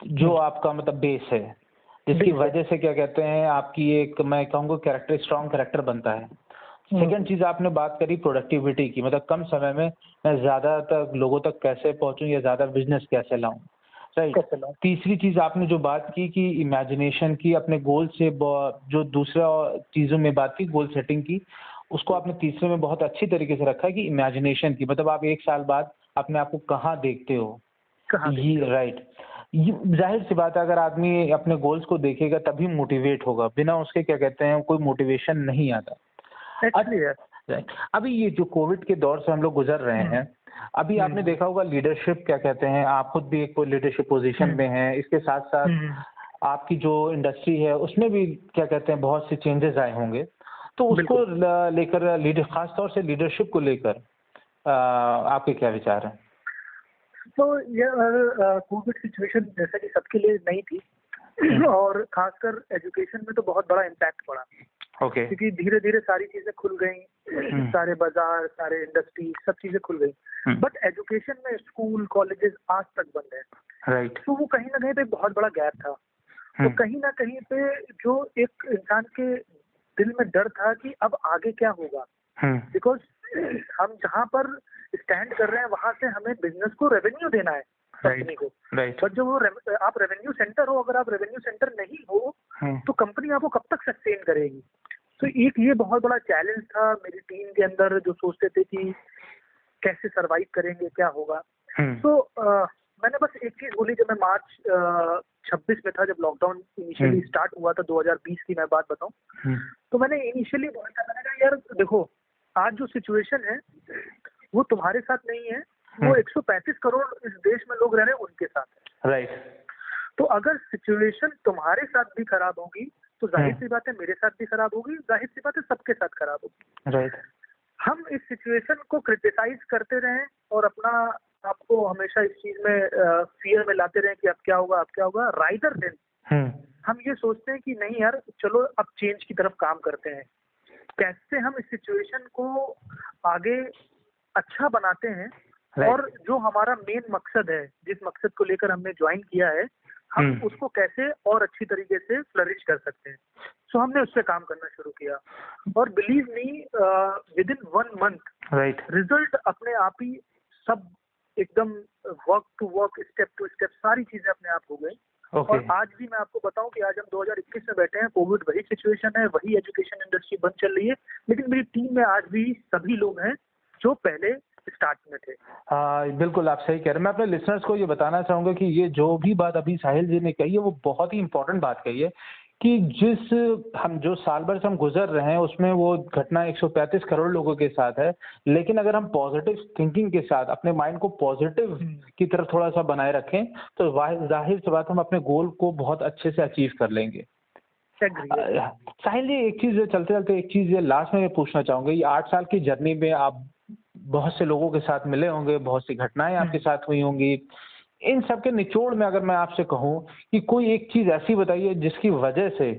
जो 0.04 0.34
आपका 0.34 0.72
मतलब 0.72 0.94
बेस 0.94 1.28
है। 1.32 1.65
जिसकी 2.06 2.32
वजह 2.32 2.62
से 2.62 2.76
क्या 2.78 2.92
कहते 2.92 3.22
हैं 3.22 3.46
आपकी 3.48 3.90
एक 3.92 4.20
मैं 4.24 4.44
कहूँगा 4.46 4.76
कैरेक्टर 4.84 5.16
स्ट्रॉन्ग 5.16 5.50
कैरेक्टर 5.50 5.80
बनता 5.80 6.10
है। 6.10 6.26
सेकंड 6.92 7.26
चीज़ 7.28 7.42
आपने 7.44 7.68
बात 7.68 7.96
करी 8.00 8.16
प्रोडक्टिविटी 8.16 8.88
की 8.88 9.02
मतलब 9.02 9.24
कम 9.30 9.42
समय 9.44 9.72
में 9.72 9.86
मैं 10.24 10.36
ज़्यादा 10.40 10.78
तक 10.90 11.12
लोगों 11.16 11.40
तक 11.40 11.58
कैसे 11.62 11.92
पहुंचूं 11.92 12.28
या 12.28 12.40
ज़्यादा 12.40 12.66
बिज़नेस 12.66 13.06
कैसे 13.10 13.36
लाऊं 13.36 13.58
राइट 14.18 14.36
तीसरी 14.82 15.16
चीज़ 15.16 15.38
आपने 15.38 15.66
जो 15.66 15.78
बात 15.78 16.12
की 16.14 16.28
कि 16.28 16.48
इमेजिनेशन 16.60 17.34
की 17.34 17.52
अपने 17.54 17.78
गोल 17.80 18.06
से 18.08 18.30
जो 18.30 19.02
दूसरा 19.10 19.48
चीज़ों 19.94 20.18
में 20.18 20.32
बात 20.34 20.54
की 20.58 20.64
गोल 20.68 20.86
सेटिंग 20.86 21.22
की 21.22 21.40
उसको 21.90 22.14
आपने 22.14 22.32
तीसरे 22.40 22.68
में 22.68 22.80
बहुत 22.80 23.02
अच्छी 23.02 23.26
तरीके 23.26 23.56
से 23.56 23.64
रखा 23.64 23.86
है 23.86 23.92
कि 23.92 24.06
इमेजिनेशन 24.06 24.74
की 24.74 24.84
मतलब 24.84 25.08
आप 25.08 25.24
एक 25.24 25.42
साल 25.42 25.62
बाद 25.64 25.90
अपने 26.16 26.38
आप 26.38 26.50
को 26.50 26.58
कहाँ 26.68 26.98
देखते 27.00 27.34
हो? 27.34 27.60
कहाँ 28.08 28.32
ये 28.32 28.70
राइट 28.70 29.06
ये 29.54 29.72
ज़ाहिर 29.86 30.22
सी 30.22 30.34
बात 30.34 30.56
है 30.56 30.62
अगर 30.62 30.78
आदमी 30.78 31.30
अपने 31.32 31.56
गोल्स 31.58 31.84
को 31.84 31.98
देखेगा 31.98 32.38
तभी 32.46 32.66
मोटिवेट 32.66 33.26
होगा। 33.26 33.46
बिना 33.56 33.76
उसके 33.78 34.02
क्या 34.02 34.16
कहते 34.16 34.44
हैं 34.44 34.62
कोई 34.62 34.78
मोटिवेशन 34.78 35.38
नहीं 35.40 35.72
आता। 35.72 35.96
अभी 37.94 38.10
ये 38.12 38.30
जो 38.30 38.44
कोविड 38.44 38.84
के 38.84 38.94
दौर 38.96 39.20
से 39.20 39.32
हम 39.32 39.42
लोग 39.42 39.54
गुजर 39.54 39.80
रहे 39.80 40.02
हम्म। 40.02 40.14
हैं 40.14 40.28
अभी 40.74 40.98
आपने 40.98 41.22
देखा 41.22 41.44
होगा 41.44 41.62
लीडरशिप 41.62 42.22
क्या 42.26 42.36
कहते 42.38 42.66
हैं 42.66 42.84
आप 42.86 43.10
खुद 43.12 43.24
भी 43.28 43.42
एक 43.42 43.58
लीडरशिप 43.60 44.08
पोजीशन 44.08 44.54
में 44.58 44.68
हैं। 44.68 44.94
इसके 44.96 45.18
साथ 45.18 45.40
साथ 45.46 45.66
हम्म। 45.66 45.94
आपकी 46.44 46.76
जो 46.76 46.94
इंडस्ट्री 47.12 47.56
है 47.56 47.76
उसमें 47.78 48.10
भी 48.10 48.26
क्या 48.54 48.66
कहते 48.66 48.92
हैं 48.92 49.00
बहुत 49.00 49.28
से 49.28 49.36
चेंजेस 49.36 49.76
आए 49.78 49.92
होंगे। 49.92 50.22
तो 50.78 50.88
उसको 50.88 51.18
लेकर 51.70 52.16
लीडर 52.18 52.42
खास 52.52 52.74
तौर 52.76 52.90
से 52.90 53.02
लीडरशिप 53.02 53.50
को 53.52 53.60
लेकर 53.60 54.02
आपके 54.66 55.52
क्या 55.54 55.68
विचार 55.70 56.06
हैं? 56.06 56.18
तो 57.36 57.60
ये 57.60 57.90
कोविड 58.68 58.98
सिचुएशन 58.98 59.40
जैसा 59.58 59.78
कि 59.78 59.88
सबके 59.88 60.18
लिए 60.18 60.36
नई 60.50 60.62
थी 60.62 60.80
और 61.66 62.02
खासकर 62.12 62.62
एजुकेशन 62.72 63.18
में 63.18 63.34
तो 63.34 63.42
बहुत 63.42 63.68
बड़ा 63.68 63.82
इम्पैक्ट 63.82 64.22
पड़ा 64.28 64.44
ओके 65.02 65.06
okay. 65.06 65.26
क्योंकि 65.28 65.50
धीरे 65.56 65.80
धीरे 65.80 65.98
सारी 66.00 66.26
चीज़ें 66.26 66.52
खुल 66.58 66.76
गई 66.82 66.98
हम्म। 67.52 67.70
सारे 67.70 67.94
बाज़ार 67.94 68.46
सारे 68.46 68.76
इंडस्ट्री 68.82 69.32
सब 69.46 69.54
चीज़ें 69.62 69.78
खुल 69.80 69.98
गई 69.98 70.12
हम्म। 70.46 70.60
बट 70.60 70.76
एजुकेशन 70.84 71.34
में 71.46 71.56
स्कूल 71.56 72.06
कॉलेजेस 72.06 72.52
आज 72.70 72.84
तक 72.96 73.06
बंद 73.16 73.34
है 73.34 73.42
राइट 73.88 74.10
right. 74.10 74.24
तो 74.26 74.32
वो 74.32 74.46
कहीं 74.46 74.66
ना 74.66 74.78
कहीं 74.78 74.92
पे 74.92 75.04
बहुत 75.04 75.32
बड़ा 75.32 75.48
गैप 75.48 75.72
था 75.76 75.90
तो 75.90 76.62
हम्म। 76.62 76.72
कहीं 76.72 77.00
ना 77.00 77.10
कहीं 77.10 77.38
पे 77.50 77.80
जो 77.94 78.14
एक 78.38 78.64
इंसान 78.72 79.02
के 79.20 79.34
दिल 79.98 80.12
में 80.20 80.28
डर 80.28 80.48
था 80.48 80.72
कि 80.74 80.94
अब 81.02 81.16
आगे 81.26 81.52
क्या 81.52 81.70
होगा 81.70 82.04
हम्म 82.38 82.58
बिकॉज़ 82.72 83.00
हम 83.80 83.86
जहाँ 83.86 84.26
पर 84.26 84.58
स्टैंड 84.96 85.34
कर 85.34 85.48
रहे 85.50 85.60
हैं 85.60 85.68
वहाँ 85.68 85.92
से 85.92 86.06
हमें 86.06 86.34
बिज़नेस 86.42 86.72
को 86.74 86.88
रेवेन्यू 86.88 87.28
देना 87.28 87.50
है 87.50 87.62
कंपनी 87.96 88.34
को। 88.34 88.46
बट 88.74 89.12
जो 89.12 89.24
वो 89.24 89.38
रेव- 89.38 89.76
आप 89.82 89.98
रेवेन्यू 89.98 90.32
सेंटर 90.32 90.68
हो 90.68 90.82
अगर 90.82 90.96
आप 90.96 91.10
रेवेन्यू 91.10 91.40
सेंटर 91.40 91.72
नहीं 91.80 91.98
हो 92.10 92.36
हम्म 92.60 92.80
तो 92.86 92.92
कंपनी 92.92 93.30
आपको 93.30 93.48
कब 93.48 93.62
तक 93.70 93.82
सस्टेन 93.82 94.22
करेगी? 94.26 94.62
तो 95.20 95.26
एक 95.26 95.52
ये 95.58 95.74
बहुत 95.74 96.02
बड़ा 96.02 96.18
चैलेंज 96.18 96.64
था 96.64 96.92
मेरी 96.92 97.18
टीम 97.18 97.52
के 97.52 97.62
अंदर 97.62 98.00
जो 98.00 98.12
सोचते 98.12 98.48
थे 98.48 98.62
कि 98.64 98.94
कैसे 99.82 100.08
सरवाइव 100.08 100.44
करेंगे 100.54 100.88
क्या 100.88 101.08
होगा। 101.08 101.42
हम्म 101.78 102.00
तो 102.00 102.18
अ, 102.18 102.44
मैंने 103.04 103.18
बस 103.22 103.36
एक 103.44 103.52
चीज़ 103.52 103.70
बोली 103.76 103.94
जब 103.94 104.04
मैं 104.12 104.16
मार्च 104.20 104.42
छब्बीस 105.44 105.78
में 105.86 105.92
था 105.98 106.04
जब 106.04 106.14
लॉकडाउन 106.20 106.62
इनिशियली। 106.78 107.20
स्टार्ट 107.20 107.50
हुआ 107.60 107.72
था 107.72 107.82
2020 107.82 108.42
की 108.46 108.54
मैं 108.58 108.66
बात 108.70 108.84
बताऊँ 108.90 109.10
हम्म 109.44 109.58
तो 109.92 109.98
मैंने 109.98 110.20
इनिशियली 110.20 110.68
बोला 110.68 111.02
था 111.02 111.12
मैंने 111.12 111.22
कहा 111.22 111.34
यार 111.42 111.56
देखो 111.56 112.10
आज 112.56 112.74
जो 112.74 112.86
सिचुएशन 112.86 113.44
है 113.44 113.58
वो 114.54 114.62
तुम्हारे 114.62 115.00
साथ 115.00 115.18
नहीं 115.28 115.50
है। 115.52 115.58
वो 115.58 116.06
हम्म। 116.06 116.14
135 116.14 116.78
करोड़ 116.82 117.04
इस 117.26 117.32
देश 117.44 117.64
में 117.70 117.76
लोग 117.76 117.96
रह 117.96 118.04
रहे 118.04 118.14
हैं 118.14 118.20
उनके 118.20 118.46
साथ 118.46 118.64
है। 118.64 119.10
राइट 119.10 119.64
तो 120.18 120.24
अगर 120.34 120.56
सिचुएशन 120.70 121.30
तुम्हारे 121.44 121.86
साथ 121.86 122.04
भी 122.16 122.24
खराब 122.24 122.54
होगी 122.58 122.84
तो 123.22 123.28
ज़ाहिर 123.28 123.50
हम्म। 123.50 123.60
सी 123.60 123.68
बात 123.68 123.88
है 123.88 123.94
मेरे 123.98 124.14
साथ 124.14 124.30
भी 124.38 124.46
खराब 124.46 124.74
होगी 124.74 124.96
ज़ाहिर 124.96 125.28
सी 125.28 125.40
बात 125.44 125.56
है 125.56 125.62
सबके 125.62 125.92
साथ 125.92 126.08
खराब 126.18 126.38
होगी। 126.44 126.92
राइट 126.92 127.16
हम 127.78 128.04
इस 128.12 128.20
सिचुएशन 128.28 128.82
को 128.88 129.00
क्रिटिसाइज 129.00 129.64
करते 129.70 129.98
रहें 129.98 130.26
और 130.50 130.64
अपना 130.64 130.90
आपको 131.44 131.84
हमेशा 131.86 132.22
इस 132.22 132.30
चीज़ 132.32 132.58
में 132.64 132.88
फियर 133.42 133.64
में 133.68 133.74
लाते 133.74 134.00
रहें 134.00 134.16
कि 134.16 134.28
अब 134.28 134.36
क्या 134.44 134.56
होगा 134.56 134.78
अब 134.78 134.86
क्या 134.94 135.04
होगा 135.04 135.28
राइदर 135.36 135.76
देन 135.76 136.52
हम 136.86 136.98
ये 137.06 137.14
सोचते 137.14 137.52
हैं 137.52 137.60
कि 137.60 137.74
नहीं 137.80 138.00
यार 138.00 138.20
चलो 138.40 138.58
अब 138.78 138.86
चेंज 138.98 139.24
की 139.24 139.34
तरफ़ 139.34 139.52
काम 139.60 139.78
करते 139.84 140.10
हैं। 140.10 140.24
कैसे 140.98 141.38
हम 141.38 141.54
इस 141.58 141.64
सिचुएशन 141.64 142.26
को 142.32 142.76
आगे 143.26 143.56
अच्छा 144.36 144.68
बनाते 144.68 145.08
हैं 145.08 145.28
right. 145.28 145.88
और 145.88 146.10
जो 146.26 146.38
हमारा 146.38 146.74
मेन 146.74 147.02
मकसद 147.10 147.50
है 147.50 147.66
जिस 147.66 147.98
मकसद 148.06 148.32
को 148.36 148.44
लेकर 148.44 148.70
हमने 148.70 148.92
ज्वाइन 148.92 149.22
किया 149.22 149.48
है 149.48 149.66
हम 150.14 150.32
hmm. 150.32 150.46
उसको 150.46 150.68
कैसे 150.68 151.10
और 151.26 151.42
अच्छी 151.42 151.64
तरीके 151.64 151.98
से 151.98 152.20
फ्लरिश 152.22 152.62
कर 152.62 152.78
सकते 152.78 153.10
हैं 153.10 153.16
सो 153.16 153.78
so, 153.78 153.84
हमने 153.84 154.00
उस 154.00 154.12
पर 154.14 154.22
काम 154.22 154.44
करना 154.44 154.68
शुरू 154.68 154.90
किया 154.90 155.18
और 155.76 155.88
believe 155.88 156.26
me 156.34 156.66
within 157.50 157.66
one 157.74 157.90
month 158.02 158.54
right 158.54 158.86
result 158.90 159.34
अपने 159.46 159.72
आप 159.72 160.02
ही 160.02 160.20
सब 160.66 160.88
एकदम 161.36 161.72
work 162.28 162.44
to 162.58 162.66
work 162.68 163.00
step 163.00 163.28
to 163.38 163.46
step 163.46 163.70
सारी 163.70 164.04
चीज़ें 164.04 164.30
अपने 164.30 164.50
आप 164.50 164.70
हो 164.70 164.76
गई 164.76 164.98
okay. 165.34 165.50
और 165.50 165.64
आज 165.70 165.88
भी 165.98 166.04
मैं 166.04 166.18
आपको 166.18 166.40
बताऊँ 166.44 166.70
कि 166.70 166.80
आज 166.80 166.94
हम 166.98 167.04
2021 167.14 167.62
में 167.68 167.74
बैठे 167.76 167.98
हैं 167.98 168.08
कोविड 168.08 168.44
वही 168.48 168.60
सिचुएशन 168.60 169.10
है 169.18 169.26
वही 169.26 169.56
एजुकेशन 169.56 170.02
इंडस्ट्री 170.02 170.38
बंद 170.42 170.52
चल 170.60 170.74
रही 170.76 170.88
है 170.88 170.94
लेकिन 171.30 171.44
मेरी 171.48 171.62
टीम 171.62 171.96
में 171.96 172.04
आज 172.04 172.22
भी 172.30 172.44
सभी 172.74 172.96
लोग 172.96 173.20
हैं 173.20 173.34
जो 173.80 173.94
पहले 173.94 174.32
स्टार्ट 174.68 174.98
में 175.12 175.18
थे। 175.28 175.32
हाँ 175.68 176.10
बिल्कुल 176.10 176.48
आप 176.48 176.58
सही 176.58 176.78
कह 176.78 176.84
रहे 176.84 176.94
हैं। 176.94 177.00
मैं 177.00 177.12
अपने 177.12 177.26
लिसनर्स 177.26 177.62
को 177.62 177.76
ये 177.76 177.86
बताना 177.86 178.22
चाहूँगा 178.22 178.52
कि 178.52 178.64
ये 178.64 178.88
जो 178.88 179.18
भी 179.18 179.34
बात 179.34 179.56
अभी 179.56 179.76
साहिल 179.76 180.06
जी 180.06 180.20
ने 180.20 180.32
कही 180.32 180.52
है 180.52 180.58
वो 180.58 180.80
बहुत 180.84 181.14
ही 181.14 181.18
इंपॉर्टेंट 181.18 181.62
बात 181.62 181.82
कही 181.84 182.00
है। 182.00 182.10
कि 182.60 182.78
जिस 182.94 183.32
हम 183.76 183.98
जो 183.98 184.14
साल 184.14 184.44
भर 184.44 184.58
से 184.58 184.66
हम 184.68 184.76
गुजर 184.76 185.08
रहे 185.08 185.30
हैं 185.30 185.38
उसमें 185.38 185.70
वो 185.72 185.96
घटना 186.14 186.44
135 186.44 187.04
करोड़ 187.08 187.30
लोगों 187.30 187.54
के 187.56 187.68
साथ 187.68 187.98
है 187.98 188.12
लेकिन 188.48 188.76
अगर 188.76 188.96
हम 188.96 189.08
पॉजिटिव 189.08 189.58
थिंकिंग 189.78 190.10
के 190.12 190.20
साथ 190.20 190.46
अपने 190.46 190.72
माइंड 190.72 190.98
को 190.98 191.08
पॉजिटिव 191.20 191.72
हम्म। 191.72 192.10
की 192.18 192.26
तरफ़ 192.26 192.52
थोड़ा 192.52 192.68
सा 192.70 192.82
बनाए 192.82 193.12
रखें 193.12 193.44
तो 193.78 193.90
ज़ाहिर 194.28 194.58
सी 194.58 194.70
बात 194.70 194.90
हम 194.90 194.98
अपने 194.98 195.20
गोल 195.22 195.48
को 195.60 195.72
बहुत 195.74 196.02
अच्छे 196.02 196.30
से 196.30 196.42
अचीव 196.42 196.70
कर 196.78 196.90
लेंगे 196.90 197.24
साहिल 198.00 199.26
जी 199.26 199.34
एक 199.46 199.60
चीज़ 199.60 199.78
चलते 199.82 200.14
चलते 200.14 200.38
एक 200.38 200.48
चीज़ 200.52 200.74
लास्ट 200.84 201.14
में 201.14 201.28
पूछना 201.34 201.62
चाहूँगा 201.62 201.92
ये 201.92 202.02
आठ 202.08 202.26
साल 202.28 202.44
की 202.44 202.60
जर्नी 202.62 202.94
में 202.94 203.10
आप 203.12 203.46
बहुत 204.08 204.32
से 204.32 204.44
लोगों 204.44 204.70
के 204.70 204.80
साथ 204.80 205.06
मिले 205.06 205.26
होंगे 205.28 205.56
बहुत 205.64 205.82
सी 205.82 205.94
घटनाएँ 205.96 206.34
आपके 206.36 206.48
हम्म। 206.48 206.58
साथ 206.60 206.88
हुई 206.88 207.00
होंगी 207.00 207.34
इन 208.02 208.20
सब 208.22 208.40
के 208.40 208.50
निचोड़ 208.52 208.94
में 208.94 209.06
अगर 209.06 209.20
मैं 209.22 209.34
आपसे 209.36 209.64
कहूँ 209.64 210.00
कि 210.32 210.40
कोई 210.46 210.72
एक 210.72 210.88
चीज़ 210.92 211.08
ऐसी 211.10 211.34
बताइए 211.34 211.74
जिसकी 211.76 212.10
वजह 212.16 212.48
से 212.58 212.70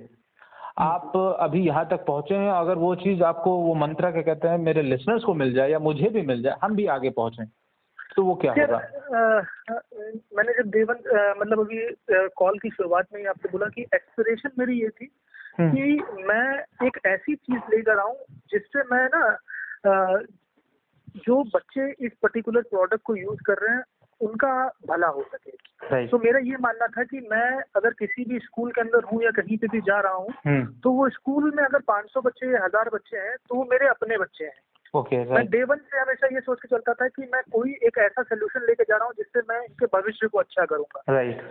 आप 0.79 1.13
अभी 1.39 1.61
यहाँ 1.61 1.85
तक 1.87 2.03
पहुँचे 2.07 2.35
हैं 2.35 2.51
अगर 2.51 2.75
वो 2.77 2.93
चीज़ 2.97 3.23
आपको 3.23 3.55
वो 3.57 3.73
मंत्रा 3.75 4.11
क्या 4.11 4.21
कहते 4.23 4.47
हैं 4.47 4.57
मेरे 4.59 4.81
लिसनर्स 4.83 5.23
को 5.23 5.33
मिल 5.33 5.53
जाए 5.53 5.71
या 5.71 5.79
मुझे 5.81 6.09
भी 6.09 6.21
मिल 6.23 6.41
जाए 6.43 6.57
हम 6.63 6.75
भी 6.75 6.85
आगे 6.95 7.09
पहुँचे 7.11 7.45
तो 8.15 8.23
वो 8.23 8.35
क्या 8.35 8.51
होगा 8.51 8.77
मैंने 10.33 10.53
जब 10.53 10.69
देवन 10.69 11.01
मतलब 11.39 11.59
अभी 11.59 12.27
कॉल 12.37 12.59
की 12.59 12.69
शुरुआत 12.69 13.07
में 13.13 13.19
ही 13.19 13.25
आपसे 13.27 13.49
बोला 13.49 13.67
कि 13.69 13.81
एक्सपिरेशन 13.83 14.49
मेरी 14.59 14.79
ये 14.81 14.89
थी 14.91 15.09
हम्म। 15.59 15.71
कि 15.71 16.23
मैं 16.23 16.87
एक 16.87 16.99
ऐसी 17.05 17.35
चीज़ 17.35 17.75
लेकर 17.75 17.99
आऊँ 17.99 18.15
जिससे 18.51 18.83
मैं 18.91 19.05
ना 19.07 19.21
जो 21.17 21.43
बच्चे 21.49 21.89
इस 22.05 22.11
पर्टिकुलर 22.23 22.61
प्रोडक्ट 22.69 23.03
को 23.03 23.15
यूज़ 23.15 23.39
कर 23.45 23.61
रहे 23.61 23.75
हैं 23.75 23.83
उनका 24.21 24.53
भला 24.87 25.07
हो 25.07 25.23
सके. 25.35 26.07
तो 26.07 26.17
मेरा 26.19 26.39
ये 26.39 26.57
मानना 26.59 26.87
था 26.87 27.03
कि 27.03 27.27
मैं 27.31 27.61
अगर 27.75 27.89
किसी 27.89 28.23
भी 28.25 28.39
स्कूल 28.39 28.71
के 28.71 28.81
अंदर 28.81 29.03
हूँ 29.03 29.23
या 29.23 29.31
कहीं 29.31 29.57
पे 29.57 29.67
भी 29.67 29.81
जा 29.81 29.99
रहा 29.99 30.13
हूँ 30.13 30.27
hmm. 30.27 30.65
तो 30.83 30.91
वो 30.91 31.09
स्कूल 31.09 31.51
में 31.55 31.63
अगर 31.63 31.81
500 31.91 32.23
बच्चे 32.25 32.51
या 32.53 32.63
हज़ार 32.63 32.89
बच्चे 32.93 33.17
हैं 33.17 33.35
तो 33.49 33.55
वो 33.55 33.63
मेरे 33.63 33.87
अपने 33.87 34.17
बच्चे 34.17 34.45
हैं। 34.45 34.59
ओके 34.95 35.15
okay, 35.15 35.33
मैं 35.33 35.47
डे 35.47 35.63
वन 35.63 35.77
से 35.77 35.99
हमेशा 35.99 36.27
ये 36.27 36.39
सोच 36.39 36.59
के 36.61 36.67
चलता 36.67 36.93
था 36.93 37.07
कि 37.07 37.29
मैं 37.33 37.41
कोई 37.51 37.71
एक 37.71 37.97
ऐसा 37.97 38.23
सोल्यूशन 38.23 38.65
लेके 38.67 38.83
जा 38.83 38.95
रहा 38.95 39.05
हूँ 39.05 39.13
जिससे 39.17 39.39
मैं 39.49 39.59
इनके 39.65 39.85
भविष्य 39.85 40.27
को 40.27 40.39
अच्छा 40.39 40.65
करूँगा। 40.65 41.03
राइट 41.09 41.41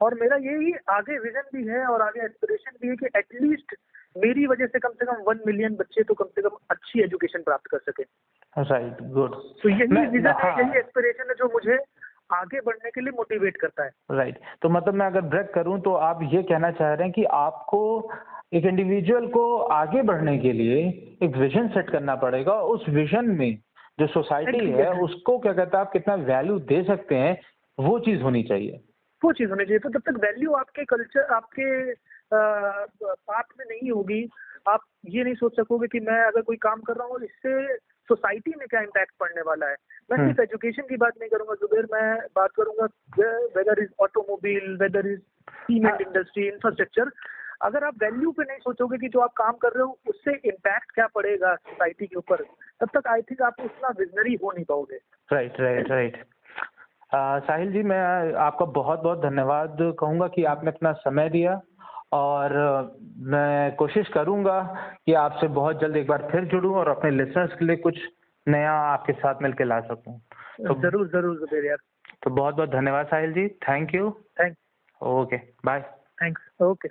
और 0.00 0.14
मेरा 0.14 0.36
यही 0.36 0.72
आगे 0.88 1.18
विजन 1.18 1.48
भी 1.54 1.66
है 1.68 1.86
और 1.86 2.02
आगे 2.02 2.24
एस्पिरेशन 2.24 2.76
भी 2.82 2.88
है 2.88 2.96
कि 2.96 3.06
एटलीस्ट 3.16 3.74
मेरी 4.16 4.46
वजह 4.46 4.66
से 4.66 4.78
कम 4.78 4.88
से 4.88 5.06
कम 5.06 5.22
वन 5.28 5.40
मिलियन 5.46 5.74
बच्चे 5.76 6.02
तो 6.02 6.14
कम 6.14 6.24
से 6.24 6.42
कम 6.42 6.56
अच्छी 6.70 7.00
एजुकेशन 7.00 7.42
प्राप्त 7.42 7.66
कर 7.66 7.78
सके। 7.78 8.02
राइट 8.62 9.02
गुड 9.12 9.34
तो 9.62 9.68
यही 9.68 10.06
विजन 10.06 10.34
है 10.44 10.50
यही 10.58 10.78
एस्पिरेशन 10.78 11.24
है 11.28 11.34
जो 11.34 11.48
मुझे 11.52 11.78
आगे 12.32 12.60
बढ़ने 12.60 12.90
के 12.90 13.00
लिए 13.00 13.12
मोटिवेट 13.16 13.56
करता 13.56 13.84
है। 13.84 13.90
Right 14.10 14.34
right. 14.34 14.46
तो 14.62 14.68
मतलब 14.68 14.94
मैं 14.94 15.06
अगर 15.06 15.20
ब्रेक 15.20 15.52
करूँ 15.54 15.80
तो 15.80 15.92
आप 15.94 16.20
ये 16.32 16.42
कहना 16.42 16.70
चाह 16.70 16.92
रहे 16.94 17.02
हैं 17.02 17.12
कि 17.12 17.24
आपको 17.24 17.80
एक 18.52 18.64
इंडिविजुअल 18.64 19.26
को 19.26 19.56
आगे 19.58 20.02
बढ़ने 20.02 20.38
के 20.38 20.52
लिए 20.52 20.78
एक 21.22 21.36
विजन 21.36 21.68
सेट 21.68 21.90
करना 21.90 22.14
पड़ेगा। 22.16 22.60
उस 22.74 22.88
विजन 22.88 23.30
में 23.30 23.58
जो 24.00 24.06
सोसाइटी 24.06 24.70
है 24.70 24.90
उसको 25.00 25.38
क्या 25.38 25.52
कहता 25.52 25.78
है 25.78 25.84
आप 25.84 25.92
कितना 25.92 26.14
वैल्यू 26.14 26.58
दे 26.58 26.82
सकते 26.84 27.14
हैं 27.14 27.40
वो 27.78 27.98
चीज़ 27.98 28.22
होनी 28.22 28.42
चाहिए। 28.42 28.80
वो 29.22 29.32
चीज़ 29.32 29.50
होनी 29.50 29.64
चाहिए। 29.64 29.78
तो 29.78 29.88
तब 29.88 30.02
तक 30.06 30.20
वैल्यू 30.24 30.52
आपके 30.52 30.84
कल्चर 30.84 31.34
आपके 31.34 31.94
पाथ 32.34 33.42
में 33.58 33.64
नहीं 33.68 33.90
होगी 33.90 34.28
आप 34.68 34.80
ये 35.06 35.24
नहीं 35.24 35.34
सोच 35.34 35.56
सकोगे 35.56 35.88
कि 35.88 36.00
मैं 36.00 36.20
अगर 36.22 36.40
कोई 36.40 36.56
काम 36.56 36.80
कर 36.80 36.96
रहा 36.96 37.06
हूँ 37.06 37.20
इससे 37.24 37.52
सोसाइटी 38.08 38.52
में 38.58 38.66
क्या 38.68 38.80
इम्पैक्ट 38.80 39.12
पड़ने 39.20 39.42
वाला 39.46 39.66
है? 39.66 39.76
मैं 40.10 40.18
सिर्फ़ 40.18 40.40
एजुकेशन 40.40 40.82
हम्म। 40.82 40.88
की 40.88 40.96
बात 40.96 41.18
नहीं 41.20 41.30
करूँगा 41.30 41.54
जुबेर 41.54 41.88
मैं 41.92 42.18
बात 42.36 42.50
करूँगा 42.56 42.86
whether 43.56 43.82
is 43.82 43.90
automobile 44.00 44.76
whether 44.82 45.06
is 45.06 45.20
cement 45.50 46.00
industry 46.00 46.46
infrastructure 46.48 47.10
अगर 47.62 47.84
आप 47.84 47.94
वैल्यू 48.02 48.30
पे 48.32 48.42
नहीं 48.42 48.58
सोचोगे 48.58 48.98
कि 48.98 49.08
जो 49.08 49.20
आप 49.20 49.32
काम 49.36 49.52
कर 49.62 49.72
रहे 49.72 49.82
हो 49.82 49.98
उससे 50.08 50.34
इम्पैक्ट 50.48 50.92
क्या 50.94 51.06
पड़ेगा 51.14 51.54
सोसाइटी 51.54 52.06
के 52.06 52.16
ऊपर? 52.16 52.44
तब 52.80 52.88
तक 52.96 53.08
आई 53.08 53.22
थिंक 53.22 53.42
आप 53.42 53.54
उतना 53.60 53.88
विजनरी 53.98 54.34
हो 54.44 54.52
नहीं 54.52 54.64
पाओगे। 54.64 54.98
Right 55.32 55.60
right 55.60 55.90
right 55.90 56.24
Sahil 57.14 57.72
ji 57.72 57.82
मैं 57.82 58.00
आपका 58.44 58.64
बहुत 58.78 59.00
बहुत 59.02 59.22
धन्यवाद 59.22 59.76
कहूँगा 60.00 60.28
कि 60.28 60.44
आपने 60.44 60.70
अपना 60.70 60.92
समय 61.04 61.28
दिया। 61.28 61.60
और 62.12 62.52
मैं 63.30 63.74
कोशिश 63.76 64.08
करूँगा 64.08 64.60
कि 65.06 65.12
आपसे 65.14 65.48
बहुत 65.48 65.80
जल्द 65.80 65.96
एक 65.96 66.06
बार 66.06 66.28
फिर 66.32 66.44
जुड़ूं 66.44 66.74
और 66.74 66.88
अपने 66.88 67.10
लिसनर्स 67.10 67.54
के 67.54 67.64
लिए 67.64 67.76
कुछ 67.76 67.98
नया 68.46 68.72
आपके 68.72 69.12
साथ 69.12 69.42
मिलकर 69.42 69.64
ला 69.64 69.80
सकूँ। 69.80 70.18
तो 70.66 70.74
ज़रूर 70.74 71.08
ज़रूर 71.08 71.36
जुबेर 71.36 71.64
यार। 71.64 71.76
तो 72.22 72.30
बहुत 72.30 72.54
बहुत 72.54 72.70
धन्यवाद 72.70 73.06
Sahil 73.06 73.32
ji. 73.32 73.48
Thank 73.48 73.94
you 73.94 74.10
thank 74.40 74.56
okay 75.00 75.36
bye 75.64 75.80
thanks 76.22 76.62
okay 76.62 76.88